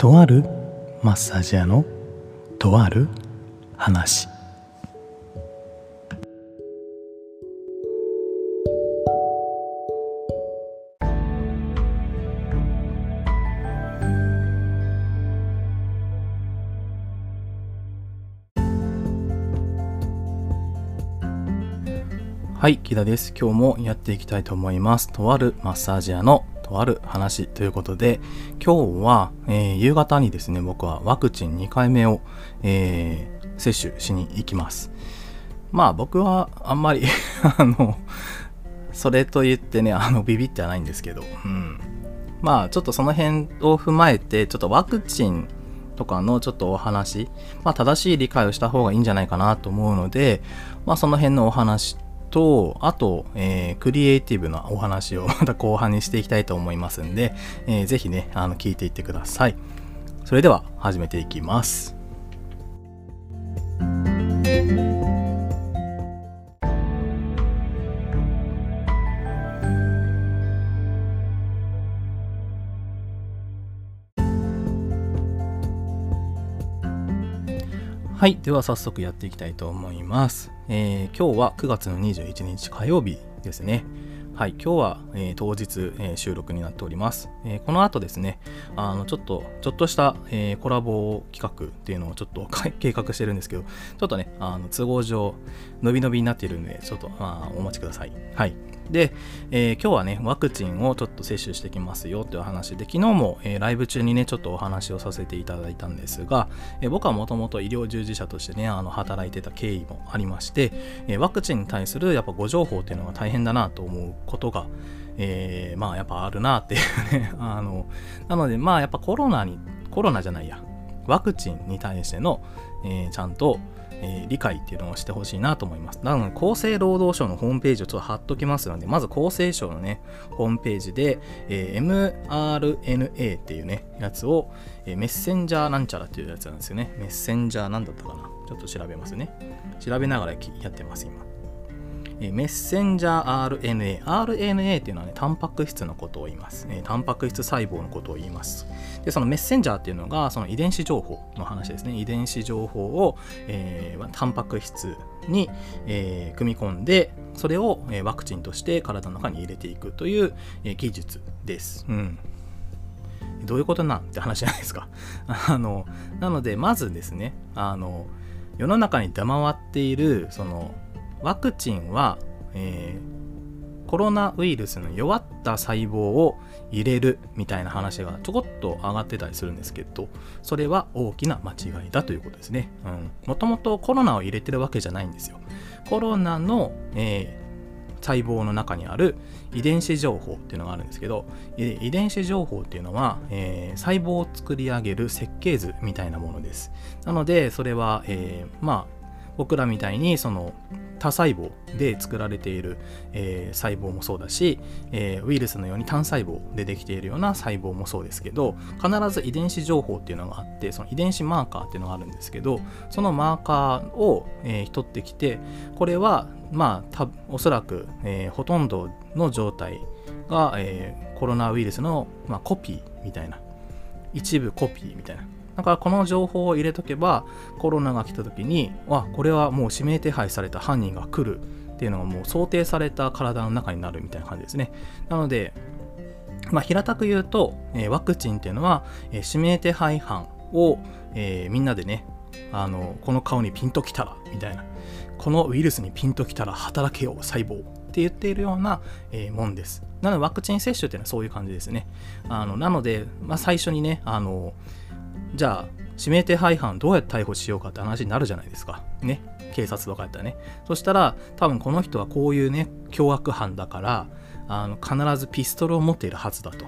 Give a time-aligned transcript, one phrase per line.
[0.00, 0.44] とある
[1.02, 1.84] マッサージ屋の
[2.58, 3.06] とある
[3.76, 4.28] 話
[22.54, 23.34] はい、木田です。
[23.38, 25.12] 今日もやっていきたいと思います。
[25.12, 28.20] とあるマッサージ屋のとある話ということで、
[28.64, 32.20] 今日は、えー夕方にですね、僕はワクチン2回目を、
[32.62, 34.90] えー接種しに行きます。
[35.70, 37.02] まあ僕はあんまり
[37.58, 37.96] あの、
[38.92, 41.78] それと言ってね、あの、ビビってはないんですけど、うん。
[42.40, 45.46] まあちょっとその辺を踏まえて、ちょっとワクチン
[45.96, 47.28] とかのちょっとお話、
[47.64, 50.42] まあ正しい理解をした方がいいんじゃないかなと思うので、
[50.86, 51.98] まあその辺のお話
[52.30, 57.34] と、あと、えークリエイティブなお話を また後半にしていきたいと思いますんで、
[57.66, 59.56] えーぜひね、あの、聞いていってください。
[60.24, 61.96] それでは始めていきます。
[78.20, 78.36] はい。
[78.42, 80.52] では早速やっていきたいと思います。
[80.68, 83.82] えー今日は9月の21日火曜日ですね。
[84.34, 84.50] はい。
[84.50, 87.30] 今日は、えー当日、えー収録になっております。
[87.46, 88.38] えーこの後ですね、
[88.76, 92.46] あの、ちょっと、ちょっとした、えコラボ企画っていうのをちょっと
[92.78, 95.34] 計画してるんですけど、ちょっとね、あの都合上、
[95.80, 98.12] 伸び伸びになっているんで、ちょっと、まあ、お待ちください。
[98.34, 98.54] はい。
[98.90, 99.12] で、
[99.50, 106.48] えー今日はね、ワクチンをちょっと接種してきますよという話で、昨日も、えーライブ中にね、ちょっとお話をさせていただいたんですが、
[106.80, 110.72] えー僕はもともと医療従事者としてね、あの働いてた経緯もありまして、
[111.08, 114.66] えーワクチンに対するやっぱご情報っていうのが大変だなと思うことが、
[115.18, 117.86] えーまあやっぱあるなっていうね、 あの、
[118.28, 119.58] なのでまあやっぱコロナに、
[119.90, 120.62] コロナじゃないや、
[121.06, 122.42] ワクチンに対しての、
[122.84, 123.58] えーちゃんと、
[124.02, 126.00] えー理解っていうのをしてほしいなと思います。
[126.02, 134.50] なので、厚生労働省のホームページをちょっと貼っときますので、まず厚生省のね、ホームページで、えー mRNA っていうね、やつを、
[134.86, 136.94] えーメッセンジャーなんちゃらっていうやつなんですよね。
[136.98, 139.30] メッセンジャーなんだったかなちょっと調べますね。
[139.80, 140.38] 調べながらや
[140.68, 141.29] ってます、今。
[142.20, 144.04] えメッセンジャー RNA。
[144.04, 146.66] RNA っていうのはね、タンパク質のことを言います。
[146.70, 148.66] えタンパク質細胞のことを言います。
[149.04, 151.96] で、そのメッセンジャーっていうのが、その遺伝子情報の話ですね。
[151.96, 153.16] 遺伝子情報を、
[153.48, 154.96] えータンパク質
[155.28, 155.48] に、
[155.86, 161.86] えー組み込んで、それを、えワクチンとして体の中に入れていくという、え技術です。
[161.88, 162.18] うん。
[163.44, 164.88] どういうことなんって話じゃないですか。
[165.48, 165.86] あの、
[166.20, 168.06] なので、まずですね、あの、
[168.58, 170.74] 世の中に出回っている、その、
[171.22, 172.18] ワクチンは、
[172.54, 173.20] えー
[173.90, 176.36] コロナウイルスの弱った細胞を
[176.70, 180.08] 入れるみたいな話がちょこっと上がってたりするんですけど、
[180.42, 182.68] それは大きな間違いだということですね。
[183.26, 185.40] もともとコロナを入れてるわけじゃないんですよ。
[185.88, 187.40] コロナの、えー
[188.00, 189.14] 細胞の中にある
[189.52, 191.26] 遺伝子情報っていうのがあるんですけど
[191.58, 196.72] 遺伝子情報っていうのは、えー細胞を作り上げる設計図みたいなものです
[197.04, 198.99] なのでそれは、えーまあ
[199.40, 200.52] 僕らみたいにその
[200.98, 202.76] 多細胞で作られている、
[203.14, 204.60] えー細胞もそうだし、
[204.92, 215.38] えーウイルスのように単細胞でできているような細胞もそうですけど必ず遺伝子情報っていうのがあってその遺伝子マーカーっていうのがあるんですけどそのマーカーを、えー取ってきて
[215.76, 219.80] これはまあたおそらく、えほとんどの状態
[220.28, 223.40] が、えコロナウイルスの、まあ、コピーみたいな
[224.12, 225.26] 一部コピーみたいな
[225.60, 227.24] だからこの情報を入れとけば
[227.58, 234.72] コロナが来た時にあこれはもう指名手配された犯人が来るっていうのがもう想定された体の中になるみたいな感じですね。
[235.08, 235.52] なので
[236.50, 240.78] まあ、平たく言うと、えーワクチンっていうのは、えー指名手配犯を、
[241.14, 242.04] えーみんなでね
[242.52, 244.64] あのこの顔にピンときたらみたいな
[245.18, 247.62] このウイルスにピンときたら働けよ細胞っ
[247.92, 248.80] て言っているような、
[249.12, 249.82] えもんです。
[250.00, 251.86] なのでワクチン接種っていうのはそういう感じですね。
[252.28, 254.54] あのなので、まあ、最初にねあの
[255.34, 258.82] じゃあ指名手配犯どうやって逮捕しようかって話になるじゃないですか。
[259.02, 259.20] ね。
[259.52, 260.36] 警察とかやったらね。
[260.64, 264.06] そしたら多分この人はこういうね凶悪犯だから
[264.48, 266.66] あの必ずピストルを持っているはずだと。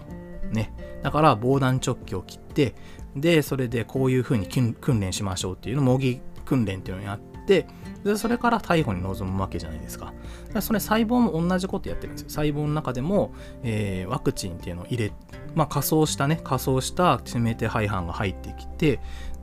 [0.51, 0.73] ね。
[1.03, 2.75] だから防弾チョッキを切って
[3.17, 7.67] でそれでこういう風に訓練しましょうっていうの模擬訓練っていうのをやって
[8.05, 10.13] でそれから逮捕に臨むわけじゃないですか。
[10.53, 12.29] かそれ細胞も同じことやってるんですよ。
[12.29, 13.33] 細胞の中でも、
[13.63, 15.13] えーワクチンっていうのを入れ
[15.55, 19.01] まあ仮装したね仮装した指名手配犯が入ってきて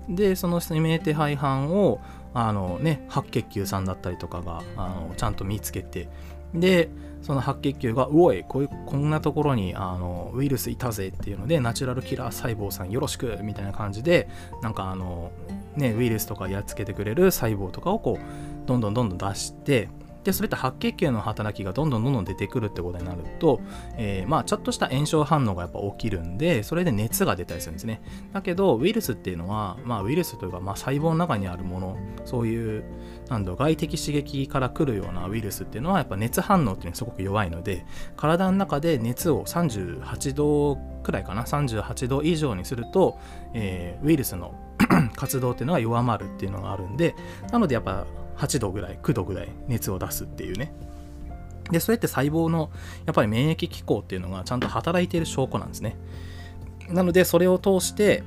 [0.08, 2.02] でその指名手配犯を
[2.34, 6.10] あのね白血球さんだったりとかがあのちゃんと見つけて
[6.54, 6.90] で
[7.22, 14.30] その白血球が「うおいこういうこんなところにあのウイルスいたぜ」っていうのでナチュラルキラー細胞さんよろしくみたいな感じで
[14.62, 15.32] なんかあの
[15.76, 19.90] ねウイルスとかやっつけてくれる細胞とかをこうどんどんどんどん出して
[20.24, 23.62] でそれって白血球の働きがどんどんどんどん出てくるってことになると、
[23.98, 28.02] えー、まあちょっとした炎症反応がやっぱ起きるんでそれで熱が出たりするんですね。
[28.34, 32.84] だけどウイルスっていうのは、まあ、ウイルスというか、まあ、細胞の中にあるものそういう
[33.30, 37.86] なんだ外的刺激から来るようなウイルスっていうのはやっぱ熱反応っていうのはすごく弱いので
[38.18, 43.18] 体の中で熱を38度くらいかな38度以上にすると、
[43.54, 44.54] えー、ウイルスの
[45.16, 47.16] 活動っていうのが弱まるっていうのがあるんで
[47.52, 48.06] なのでやっぱ
[48.40, 50.74] 8度ぐらい9度ぐらい熱を出すっていうね。
[51.72, 52.72] でそれって細胞の
[53.06, 55.98] やっぱり免疫機構っていうのがちゃんと働いている証拠なんですね。
[56.90, 58.24] なのでそれを通して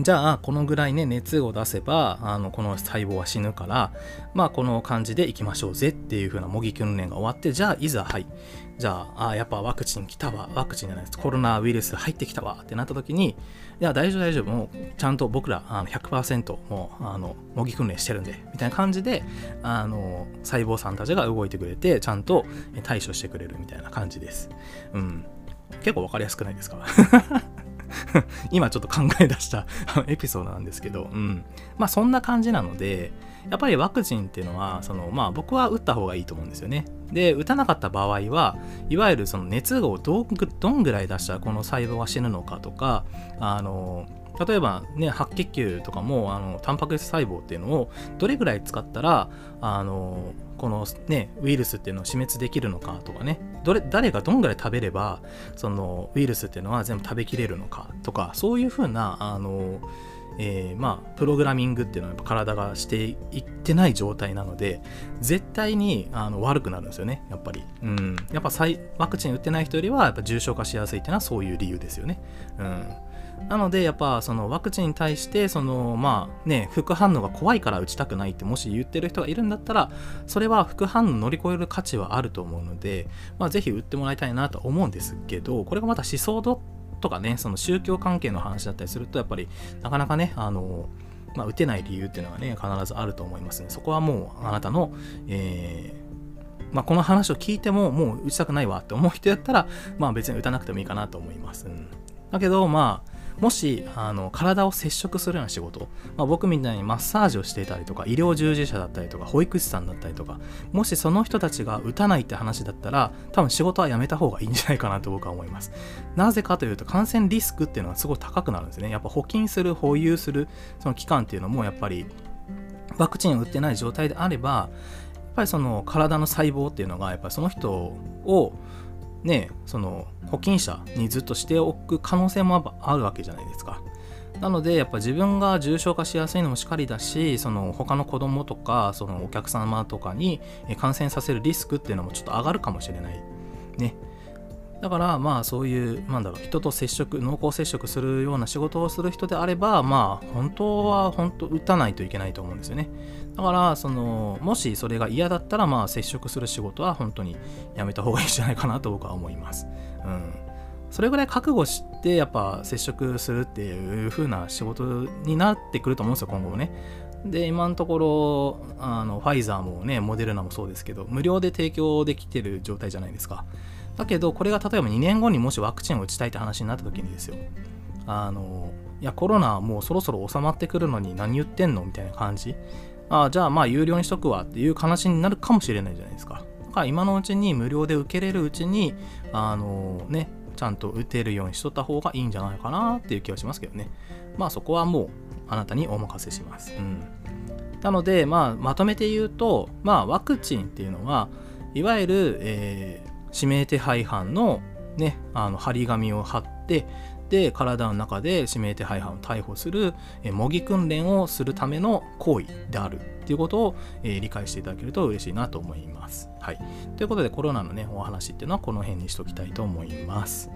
[0.00, 3.92] じゃあこのぐらいね熱を出せばあのこの細胞は死ぬから
[4.32, 8.26] まあこの感じでいきましょうぜっていう風な模擬訓練が終わってじゃあいざはい。
[8.78, 11.18] じゃああやっぱワクチン来たわワクチンじゃないです。
[11.18, 13.34] コロナウイルス入ってきたわってなった時にい
[13.80, 14.44] や大丈夫大丈夫。
[14.44, 19.24] もうちゃんと僕らあの100%もうあの模擬訓練してるんでみたいな感じで
[19.64, 22.46] あの細胞さんたちが動いてくれてちゃんと
[22.84, 24.48] 対処してくれるみたいな感じです。
[24.92, 25.24] うん。
[25.82, 26.78] 結構分かりやすくないですか？
[28.52, 29.66] 今ちょっと考え出した
[30.06, 31.44] エピソードなんですけど、うん。
[31.78, 33.12] まあそんな感じなので、
[33.50, 36.84] やっぱりワクチンっていうのは、そのまあ僕は打った方がいいと思うんですよね。
[37.12, 38.56] で、打たなかった場合は、
[38.88, 40.24] いわゆるその熱をど
[40.70, 43.04] んぐらい出したらこの細胞は死ぬのかとか、
[43.40, 44.06] あの、
[44.46, 49.30] 例えばね、白血球とかも、あの、タンパク質細胞っていうのをどれぐらい使ったら、
[49.60, 55.22] あの、このね、ウイルスっていうのを死滅できるのかとかね、どれ誰がどんぐらい食べれば、
[55.56, 59.80] そのウイルスっていうのは全部食べきれるのかとか、そういうふうな、あの、
[60.38, 64.80] えー、まあ、プログラミングっていうのはやっぱ体がしていってない状態なので、
[65.20, 67.64] 絶対にあの悪くなるんですよね、やっぱり。
[67.82, 68.16] うん。
[68.32, 68.50] やっぱ
[68.98, 72.20] ワクチン打ってない人よりは、やっぱ重症化しやすいっていうのはそういう理由ですよね。
[72.58, 73.08] うん。
[73.48, 79.90] なのでやっぱそのワクチンに対してそのまあね副反応が怖いから打ちたくないってもし言ってる人がいるんだったら
[80.26, 83.06] それは副反応乗り越える価値はあると思うので、
[83.38, 86.42] まあ、ぜひ打ってもらいたいなと思うんですけどこれがまた思想
[87.00, 89.48] とかねその宗教関係の話だったりするとやっぱり
[89.82, 90.88] なかなかねあの
[91.34, 93.66] まあ、打てない理由っていうのはね必ずあると思いますね。
[93.68, 94.92] そこはもうあなたの、
[95.28, 96.08] えー
[96.72, 99.68] まあ、この話を聞いてももう打ちたくないわって思う人やったら、
[99.98, 101.88] まあ、別に打たなくてもいいかなと思います、うん、
[102.30, 110.40] だけどまあもしあの体を接触するような仕事、まあ、僕みたいにマッサージをしていたりとか医療従事者だったりとか保育士さんだったりとか
[110.72, 115.72] もしその人たちが打たないって話だったら多分仕事はやめた方がいいんじゃないかなと僕は思います。
[116.16, 118.90] なぜかというと感染リスクっていうのはすごい高くなるんですね。
[118.90, 120.48] やっぱ補菌する保有する
[120.80, 122.06] その期間っていうのもやっぱり
[122.96, 128.52] ワクチンを打ってない状態であればやっぱりその体の細胞っていうのがやっぱりその人を
[129.22, 133.82] ねその保菌者にずっとしておく可能性もあるわけじゃないですか。
[134.40, 140.40] なのでやっぱ自分が重症化しやすいのもしかりだしその他の子供とかそのお客様とかに
[140.76, 143.20] 感染させるリスクっていうのもちょっと上がるかもしれない。
[143.78, 143.94] ね。
[144.80, 152.88] だからまあそういうなんだろう人と接触濃厚接触するような仕事をする人であればまあ本当は本当打たないといけないと思うんですよね。
[153.38, 157.36] だからそのもしそれが嫌だったらまあ接触する仕事は本当に
[157.76, 159.68] やめた方がいいんじゃないかなと僕は思います。
[160.04, 160.34] うん。
[160.90, 166.72] それぐらい覚悟してやっぱ接触するっていう風な仕事になってくると思うんですよ今後もね。
[167.24, 173.44] で今のところあのファイザーもねモデルナもそうですけど無料で提供できてる状態じゃないですか。
[173.94, 177.36] だけどこれが例えば2年後にもしワクチンを打ちたいって話になった時にですよ。
[178.08, 182.56] あのいやコロナもうそろそろ収まってくるのに何言ってんのみたいな感じ。
[183.10, 186.42] ああじゃあまあ有料にしとくわっていう話になるかもしれないじゃないですか。
[186.66, 188.94] だから今のうちに無料で受けれるうちに
[189.32, 193.90] あのねちゃんと打てるようにしとった方がいいんじゃないかなっていう気はしますけどね。
[194.36, 195.08] まあそこはもう
[195.48, 197.02] あなたにお任せします、うん、
[197.80, 201.28] なのでまあまとめて言うとまあワクチンっていうのは
[201.74, 204.62] いわゆる、えー指名手配犯の
[204.96, 206.86] ね、あの張り紙を貼って
[207.28, 216.30] で体の中で指名手配犯を逮捕する、え模擬訓練をするための行為であるっていうことを、え理解していただけると嬉しいなと思います。
[216.40, 216.58] はい、
[216.96, 220.50] ということでコロナのねお話っていうのはこの辺にしときたいと思います。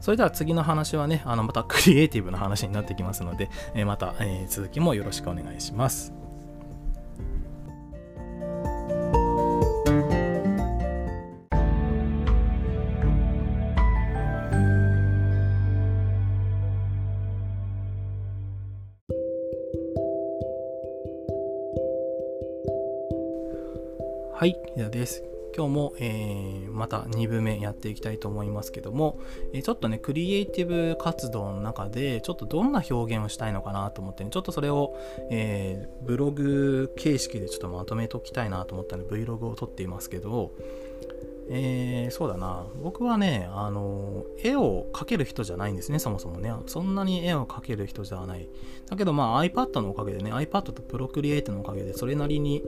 [0.00, 6.25] それでは次の話はねあのまたクリエイティブな話になってきますので、えまた、え続きもよろしくお願いします。
[25.56, 29.18] 今日も、えー、また2部目やっていきたいと思いますけども、
[29.54, 34.94] えー、ちょっとね、クリエイティブ活動の中で、ちょっとどんな表現をしたいのかなと思ってね、ちょっとそれを、
[35.30, 40.52] えー、ブログ形式でちょっとまとめときたいなと思ったので、Vlog を撮っていますけど、
[41.48, 42.66] えー、そうだな。
[42.82, 46.52] 僕はね、あの、絵を描ける人じゃないんですね、そもそもね。
[46.66, 48.48] そんなに絵を描ける人じゃない。
[48.90, 52.62] だけど、まあ iPad のおかげでね、iPad と Procreate のおかげで、それなりに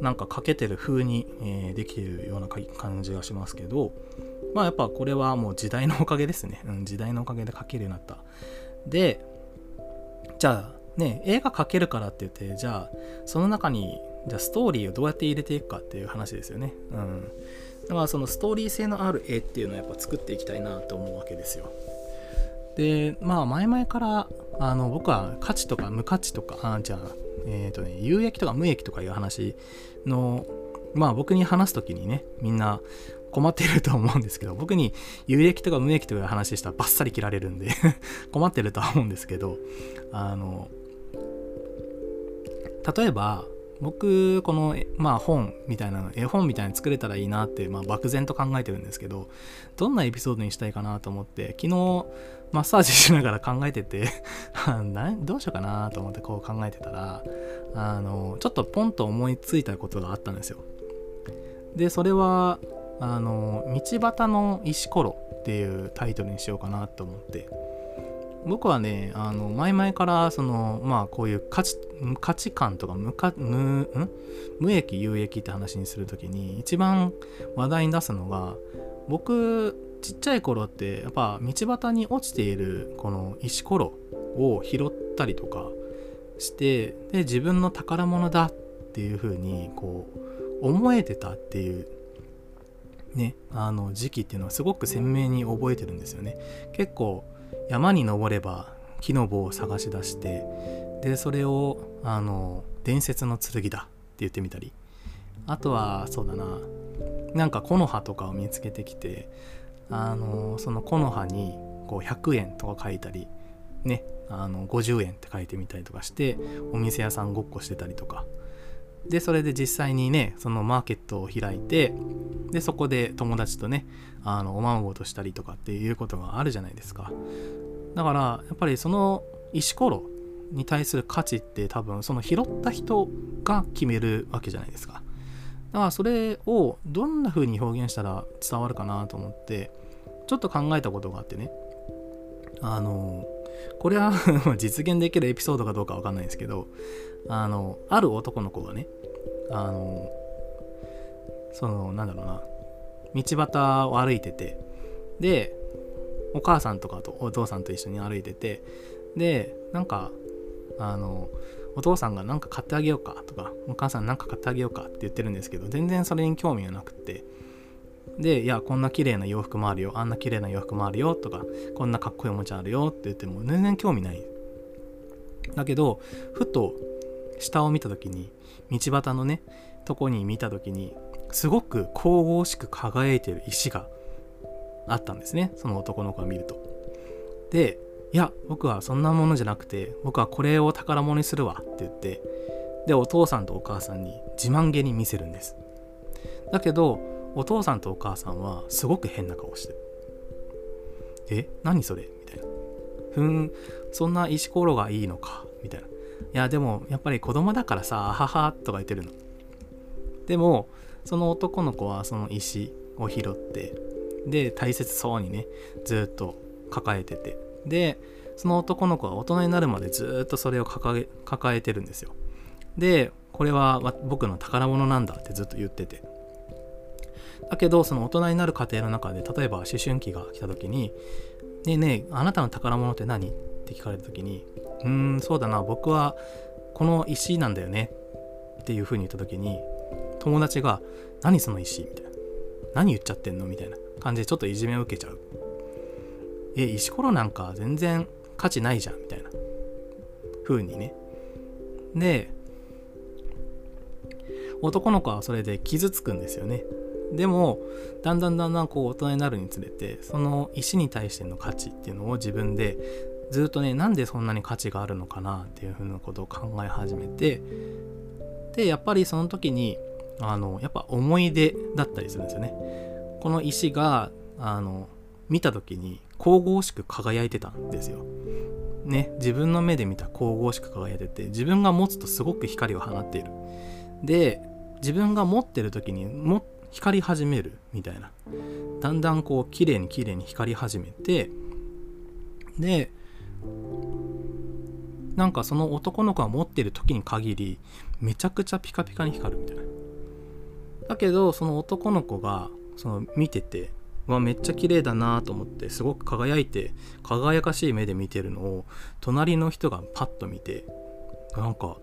[0.00, 3.92] なんか描けてる風に、えー、できてるような感じがしますけど、
[4.54, 6.62] まあやっぱこれはもう時代のおかげですね。
[6.66, 8.18] うん、時代のおかげで描けるようになった。
[8.86, 9.24] で、
[10.38, 12.90] じゃあ、ね、映画描けるからって言って、じゃあ、
[13.26, 16.74] その中に、じゃあストーリーをどうやって入れていくかっていう話ですよね。
[16.90, 17.22] うん。
[17.88, 21.70] だからそのストーリー性のある絵っていうのをやっぱ作っていきたいなと思うわけですよ。
[22.76, 24.28] で、まあ前々から
[24.58, 27.08] あの僕は価値とか無価値とか、あじゃあ、
[27.46, 29.54] えっ、ー、とね、有益とか無益とかいう話
[30.06, 30.46] の、
[30.94, 32.80] まあ僕に話す時にね、みんな
[33.30, 34.92] 困ってると思うんですけど、僕に
[35.26, 37.70] 有益とか無益とかいう話したらバッサリ切られるんで
[38.32, 39.56] 困ってるとは思うんですけど、
[40.12, 40.68] あの、
[42.96, 43.46] 例えば、
[43.80, 49.28] 僕この、まあ、本みたいな絵本みたいに作れたらいいなって、まあ、漠然と考えてるんですけど
[49.76, 52.06] どんなエピソードにしたいかなと思って昨日
[52.52, 54.08] マッサージしながら考えてて
[55.20, 57.22] どうしようかなと思ってこう考えてたら
[57.74, 60.58] あのちょっとポンと思いついたことがあったんですよ。
[61.76, 62.58] でそれは
[63.00, 67.48] あの道端の石ころっていうタイトルにしようかなと思って。
[68.46, 71.76] 僕はね、あの、前々から、その、まあ、こういう価値、
[72.20, 74.10] 価値観とか無か、無、ん？
[74.60, 77.12] 無益、有益って話にするときに、一番
[77.54, 78.54] 話題に出すのが、
[79.08, 83.94] 僕、ちっちゃい頃って、やっぱ道端に落ちている、この石ころ
[84.36, 85.68] を拾ったりとか
[86.38, 88.52] して、で、自分の宝物だっ
[88.92, 90.06] ていうふうに、こ
[90.62, 91.86] う、思えてたっていう
[93.14, 96.36] ね、あの時期っていうのはすごく鮮明に覚えてるんですよね。
[96.72, 97.24] 結構
[97.68, 100.44] 山に登れば木の棒を探し出して
[101.02, 103.88] でそれをあの伝説の剣だって
[104.18, 104.72] 言ってみたり
[105.46, 106.44] あとはそうだな
[107.34, 109.28] なんか木の葉とかを見つけてきて
[109.90, 111.52] あのその木の葉に
[111.88, 113.26] こう100円とか書いたり
[113.84, 116.38] ねあの50円って書いてみたりとかして
[116.72, 118.24] お店屋さんごっこしてたりとか。
[119.08, 121.94] でそれで実際にねそのマーケットを開いて
[122.50, 123.86] でそこで友達とね
[124.22, 127.10] あのおままごとしたりとかっていうことがあるじゃないですか。
[127.94, 130.02] だからやっぱりその石ころ
[130.52, 133.08] に対する価値って多分その拾った人
[133.42, 135.02] が決めるわけじゃないですか。
[135.72, 139.70] だからそれをどんな風に表現したら伝わるかなと思って
[140.30, 141.50] ちょっと考えたことがあってね。
[142.60, 143.26] あの
[143.80, 144.12] これは
[144.58, 146.68] 実現できるエピソードかどうかわかんないんですけど
[147.26, 148.86] あのある男の子がね
[149.50, 150.08] あの
[151.52, 152.44] そのなんだろうな
[153.12, 154.56] 道端を歩いてて
[155.18, 155.52] で
[156.32, 158.62] お母さんとかとお父さんと一緒に歩いてて
[159.16, 160.12] でなんか
[160.78, 161.28] あの
[161.74, 167.24] お父さんが何か買ってあげようかとかお母さん何か買ってあげようかって言ってるんですけど全然それに興味がなくって
[168.20, 171.42] でいやこんな綺麗な洋服もあるよあんな綺麗な洋服もあるよとか
[171.74, 174.22] こんなかっこいいおもちゃあるよって言っても全然興味ない。
[175.54, 176.00] だけど
[176.32, 176.74] ふと
[177.38, 178.30] 下を見た時に
[178.70, 179.42] 道端のね
[179.84, 180.94] とこに見た時に
[181.32, 183.88] すごく神々しく輝いてる石が
[184.86, 185.52] あったんですね。
[185.56, 186.56] その男の子が見ると。
[187.50, 187.78] で
[188.12, 192.20] いや僕はそんなものじゃなくて僕はこれを宝物にするわって言って
[192.86, 195.56] でお父さんとお母さんに自慢げに見せるんです。
[196.52, 199.78] だけどお父さんとお母さんはすごく変な顔してる
[201.30, 202.02] え何それ？
[202.02, 202.44] みたいな
[203.12, 203.52] ふん
[203.92, 205.44] そんな石ころがいいのか？
[205.62, 205.90] みたいない
[206.32, 209.10] やでもやっぱり子供だからさあははとか言ってるの。
[210.26, 210.68] でも
[211.04, 213.74] その男の子はその石を拾って
[214.26, 215.46] で大切そうにね
[215.84, 216.36] ずっと
[216.70, 217.36] 抱えてて。
[217.66, 217.98] で
[218.36, 222.12] その男の子は大人になるまでずっとそれを抱え抱えてるんですよ。
[222.78, 226.02] でこれは僕の宝物なんだってずっと言ってて。
[227.50, 230.92] だけどその大人になる過程の中で例えば思春期が来た時に
[231.66, 233.32] 「ねえねえあなたの宝物って何?」っ
[233.66, 234.46] て聞かれた時に
[234.84, 236.16] 「うーんそうだな僕は
[236.74, 237.92] この石なんだよね」
[238.60, 239.58] っていうふうに言った時に
[240.18, 240.80] 友達が
[241.22, 242.10] 「何その石?」みたいな
[242.74, 245.18] 「何言っちゃってんの?」みたいな感じでちょっといじめを受けちゃう。
[246.56, 248.98] え石ころなんか全然価値ないじゃん。
[248.98, 249.30] みたいな。
[250.42, 250.94] 風にね。
[251.94, 252.30] で
[254.62, 256.64] 男の子はそれで傷つくんですよね。
[257.12, 257.58] でも
[258.02, 262.78] だんだんだんだんこう大人になるにつれてその石に対しての価値っていうのを自分で
[263.30, 267.42] ずっとねなんでそんなに価値があるのかなっていうふうなことを考え始めて
[268.56, 269.78] でやっぱりその時に
[270.20, 272.52] あのやっぱ思い出だったりするんですよね。
[273.20, 274.88] この石があの
[275.28, 278.04] 見た時に神々しく輝いてたんですよ。
[278.84, 283.30] ね自分の目で見た神々しく輝いてて自分が持つとすごく光を放っている。
[284.02, 284.42] で
[284.80, 288.10] 自分が持ってる時にも光り始めるみたいな。
[288.80, 291.30] だんだんこう綺麗に綺麗に光り始めて
[292.58, 292.90] で
[295.16, 297.58] なんかその男の子が持ってる時に限り
[298.00, 299.62] めちゃくちゃピカピカに光るみたいな。
[300.88, 303.70] だけどその男の子がその見てて
[304.06, 306.72] わめっちゃ綺麗だなと思ってすごく輝いて
[307.02, 308.64] 輝かしい目で見てるのを
[309.00, 310.64] 隣の人がパッと見て
[311.36, 311.76] なんか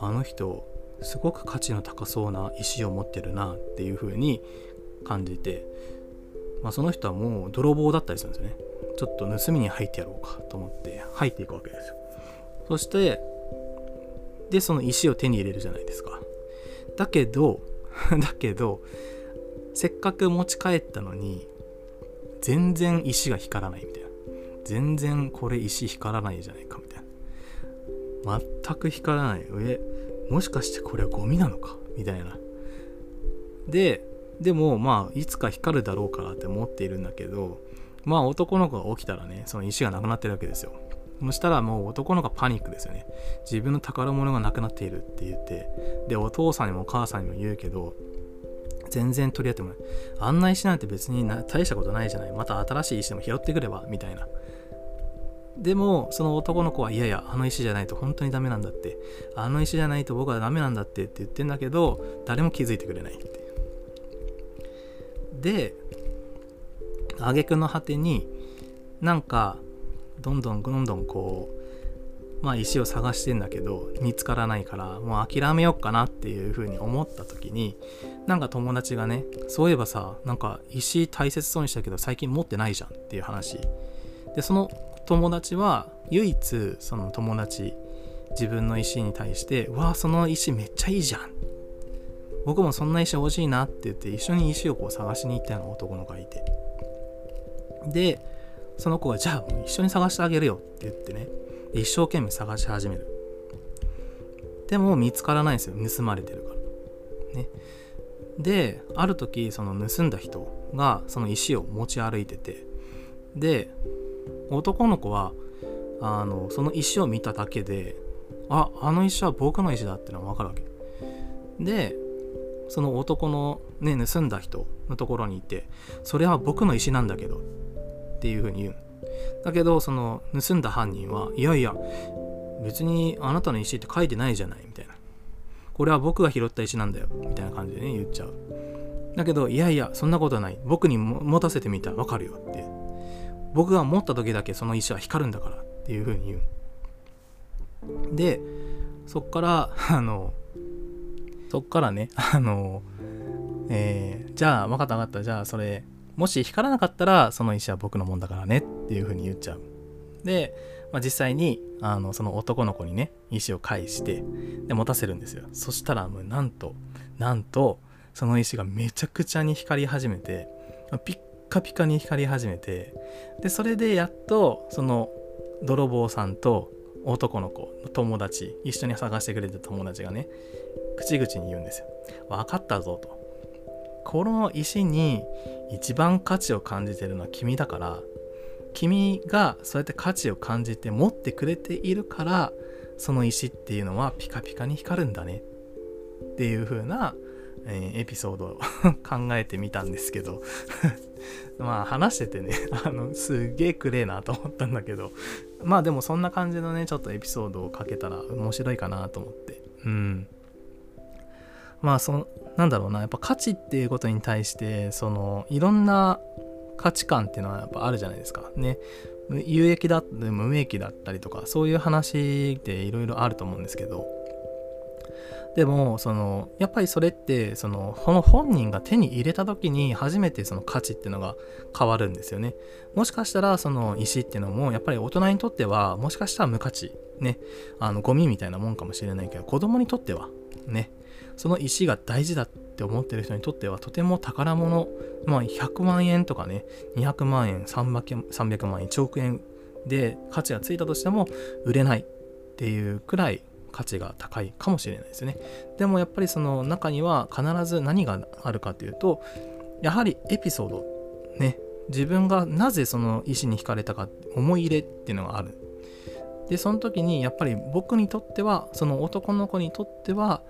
[0.00, 0.66] あの人
[1.04, 4.42] すごく価値の高そうな石を持ってるなっていう風に
[5.04, 5.66] 感じて、
[6.62, 8.56] まあ、その人はもう泥棒だったりするんですよね。
[8.96, 11.94] ちょっと盗みに入ってやろうかと思って入っていくわけですよ。
[12.68, 13.20] そして
[14.50, 16.20] でその石を手に入れるじゃないですか。
[16.96, 17.60] だけど
[18.10, 18.82] だけど
[19.74, 21.46] せっかく持ち帰ったのに
[22.40, 24.08] 全然石が光らないみたいな。
[24.64, 27.02] 全然これ石光らないじゃないかみたい
[28.24, 28.40] な。
[28.64, 29.80] 全く光らない上
[30.32, 31.76] もしかしてこれはゴミなのか？
[31.98, 32.38] みたいな。
[33.68, 34.02] で
[34.40, 37.60] でもまあいつか光るだろうからって思っているんだけど
[38.04, 40.72] まあ男の子が起きたらねその石がなくなってるわけですよ。
[41.20, 43.06] そしたらもう男の子がパニックですよね。
[43.44, 45.68] 自分の宝物がなくなっているって言って。
[46.08, 47.94] でお父さんにもお母さんにも言うけど
[48.90, 49.78] 全然取り合ってもない。
[50.18, 52.32] あんな石なんて別に大したことないじゃない。
[52.32, 54.26] また新しい石でも拾ってくればみたいな。
[55.56, 58.98] でもその男の子はいやいやあの石じゃないと本当にダメなんだって。
[59.34, 63.42] あの石じゃないと僕はダメなんだってって言ってんだけど誰も気づいてくれないって
[65.40, 65.74] で
[67.18, 68.26] 挙句の果てに
[69.00, 69.56] なんか
[70.20, 71.48] どんどんどんどんこ
[72.40, 77.76] うまあ石を探してんだけど見つからないからもう諦めよっかなっていうふうに思った時に
[78.26, 83.58] なんか友達がねそういえばさなんか石大切そうにしたけど最近持ってないじゃんっていう話。
[84.34, 84.70] でその
[85.06, 87.74] 友達は唯一その友達
[88.30, 91.20] 自分の石に対して「わあその石めっちゃいいじゃん」
[92.44, 96.44] 僕もそんな石欲しいなって言って一緒に石をこう探しに行ったような男の子がいて。
[97.86, 98.20] で
[98.78, 101.28] その子が「じゃあ一緒に探してあげるよ」って言ってね。
[101.72, 103.06] 一生懸命探し始める。
[104.68, 105.74] でも見つからないんですよ。
[105.96, 106.50] 盗まれてるか
[107.34, 107.40] ら。
[107.40, 107.48] ね。
[108.38, 112.64] である時その盗んだ人がその石を持ち歩いてて。
[113.34, 113.70] で
[114.56, 115.32] 男の子は
[116.00, 117.96] あのその石を見ただけで
[118.48, 120.62] ああの石は僕の石だってのは分かるわけ。
[121.60, 121.96] で
[122.68, 125.68] その男のね盗んだ人のところにいて
[126.04, 128.76] それは僕の石なんだけどっていうふうに言う。
[129.44, 131.74] だけどその盗んだ犯人はいやいや
[132.64, 134.94] 別にあなたの石って書いてないじゃないみたいな。
[135.74, 138.34] これは僕が拾った石なんだよみたいな感じでね言っちゃう。
[139.16, 140.58] だけどいやいやそんなことない。
[140.64, 142.81] 僕に持たせてみたらわかるよって。
[143.54, 146.42] 僕が持った時だけその石は光るんだからっていう風に言う。
[148.14, 148.40] で
[149.06, 150.32] そっから あの
[151.50, 152.82] そっからね あの
[153.68, 155.22] えー、じゃあ分かった分かった。
[155.22, 155.84] じゃあそれ
[156.16, 159.60] もし光らなかったらその石は僕のもんだからねっていう風に言っちゃう。
[160.24, 160.54] で、
[160.92, 164.22] まあ、実際にあのその男の子にね石を返して
[164.66, 165.44] で持たせるんですよ。
[165.52, 166.74] そしたらもうなんと
[167.18, 167.78] なんと
[168.14, 170.48] その石がめちゃくちゃに光り始めて
[171.04, 171.18] ピッ
[171.52, 172.94] カピカに光り始めて
[173.42, 175.10] でそれでやっとその
[175.62, 176.70] 泥棒さんと
[177.04, 180.30] 男の子の友達一緒に探してくれた友達がね
[180.96, 181.86] 口々に言うんですよ。
[182.30, 183.20] 分かったぞと。
[184.06, 185.22] この石に
[185.70, 188.00] 一番価値を感じてるのは君だから
[188.72, 192.52] 君がそうやって価値を感じて持ってくれているから
[192.96, 195.42] その石っていうのはピカピカに光るんだね
[196.32, 197.14] っていう風な、
[197.66, 198.58] えー、エピソードを
[199.08, 200.42] 考えてみたんですけど。
[201.58, 205.12] まあ話しててね あのすげえくれえなと思ったんだけど。
[205.62, 209.62] まあでもそんな感じのねちょっとエピソードをかけたら面白いかなと思って。
[209.84, 210.26] うん。
[211.80, 216.20] まあそなんだろうなやっぱ価値っていうことに対してそのいろんな
[216.76, 218.50] 価値観っていうのはやっぱあるじゃないですか。
[218.56, 218.78] ね。
[219.30, 224.21] 有益だったり無益だったりとかそういう話っていろいろあると思うんですけど。
[225.54, 231.36] でもそのやっぱりそれってそのこの本人が手に入れた時に初めてその価値っていうのが
[231.78, 232.54] 変わるんですよね。
[232.94, 237.38] もしかしたらその石っていうのもやっぱり大人にとってはもしかしたら無価値ね
[237.78, 240.28] あのゴミみたいなもんかもしれないけど子供にとっては
[240.66, 240.90] ね
[241.36, 244.88] その石が大事だって思ってる人にとってはとても宝物。
[245.26, 246.64] まあ100万円とかね
[246.96, 249.40] 200万円300万円1億円
[249.86, 251.28] で価値がついたとしても
[251.64, 252.04] 売れないっ
[252.56, 255.36] ていうくらい価値が高いかもしれないですね。
[255.78, 259.22] でもやっぱりその中には必ず何があるかというと
[259.80, 260.84] やはりエピソード
[261.38, 261.58] ね
[261.88, 265.58] 自分がなぜその意思に惹かれたか思い入れっていうのがある。
[266.48, 270.42] でその時にやっぱり僕にとってはその男の子にとっては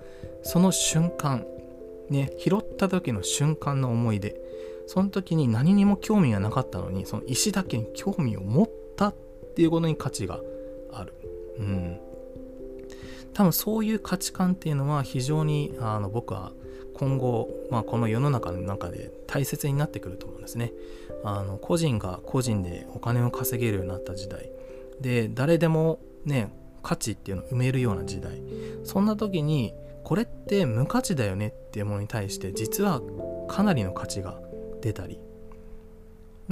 [0.42, 1.46] その瞬間
[2.10, 4.40] ね拾った時の瞬間の思い出。
[4.86, 9.14] その時に何にも興味がなかったのにその石だけに興味を持ったっ
[9.54, 10.40] ていうことに価値が
[10.92, 11.14] ある。
[11.58, 12.00] うん。
[13.34, 16.52] 多分そういう価値観っていうのは非常にあの僕は
[16.94, 20.72] 今後、まあ、この世の中の中で大切になってくると思うんですね。
[21.24, 24.50] あの個人が個人でお金を稼げるようになった時代。
[25.00, 28.42] で誰でもね価値っていうのを埋めるような時代。
[28.84, 33.00] そんな時にこれって無価値だよねっていうものに対して実は
[33.48, 34.40] かなりの価値が
[34.80, 35.20] 出たり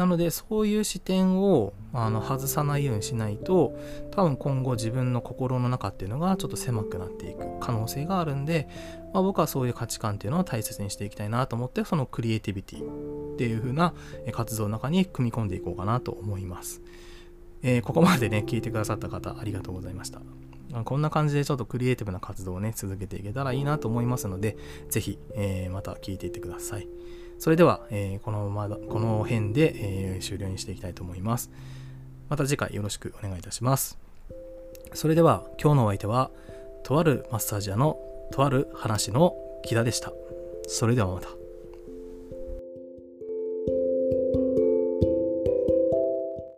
[0.00, 3.78] なのでそういう視点をあの外さないようにしないと
[4.10, 8.66] 多分今後自分の心の中っていうのがちょっと狭くなっていく可能性があるんで、
[9.12, 13.92] まあ、僕はそういう価値観っていうのを大切にしていきたいなと思ってそのクリエイティビティっていう風な
[14.32, 16.80] 活動の中に組み込んでいこうかなと思います。
[17.62, 20.22] えー、ここまでね、聞いてくださった方、ありがとうございました。
[20.84, 24.56] こんな感じでちょっとクリエイティブな活動をね、続けていけたらいいなと思いますので、
[24.88, 26.88] ぜひ、えー、また聞いていってください。
[27.40, 31.50] それでは、えー、このまま、この辺で、えー、終了にしていきたいと思います。
[32.28, 33.98] また次回よろしくお願いいたします。
[34.92, 36.30] それでは、今日のお相手は、
[36.82, 37.98] とあるマッサージ屋の
[38.30, 40.12] とある話の木田でした。
[40.68, 41.39] それではまた。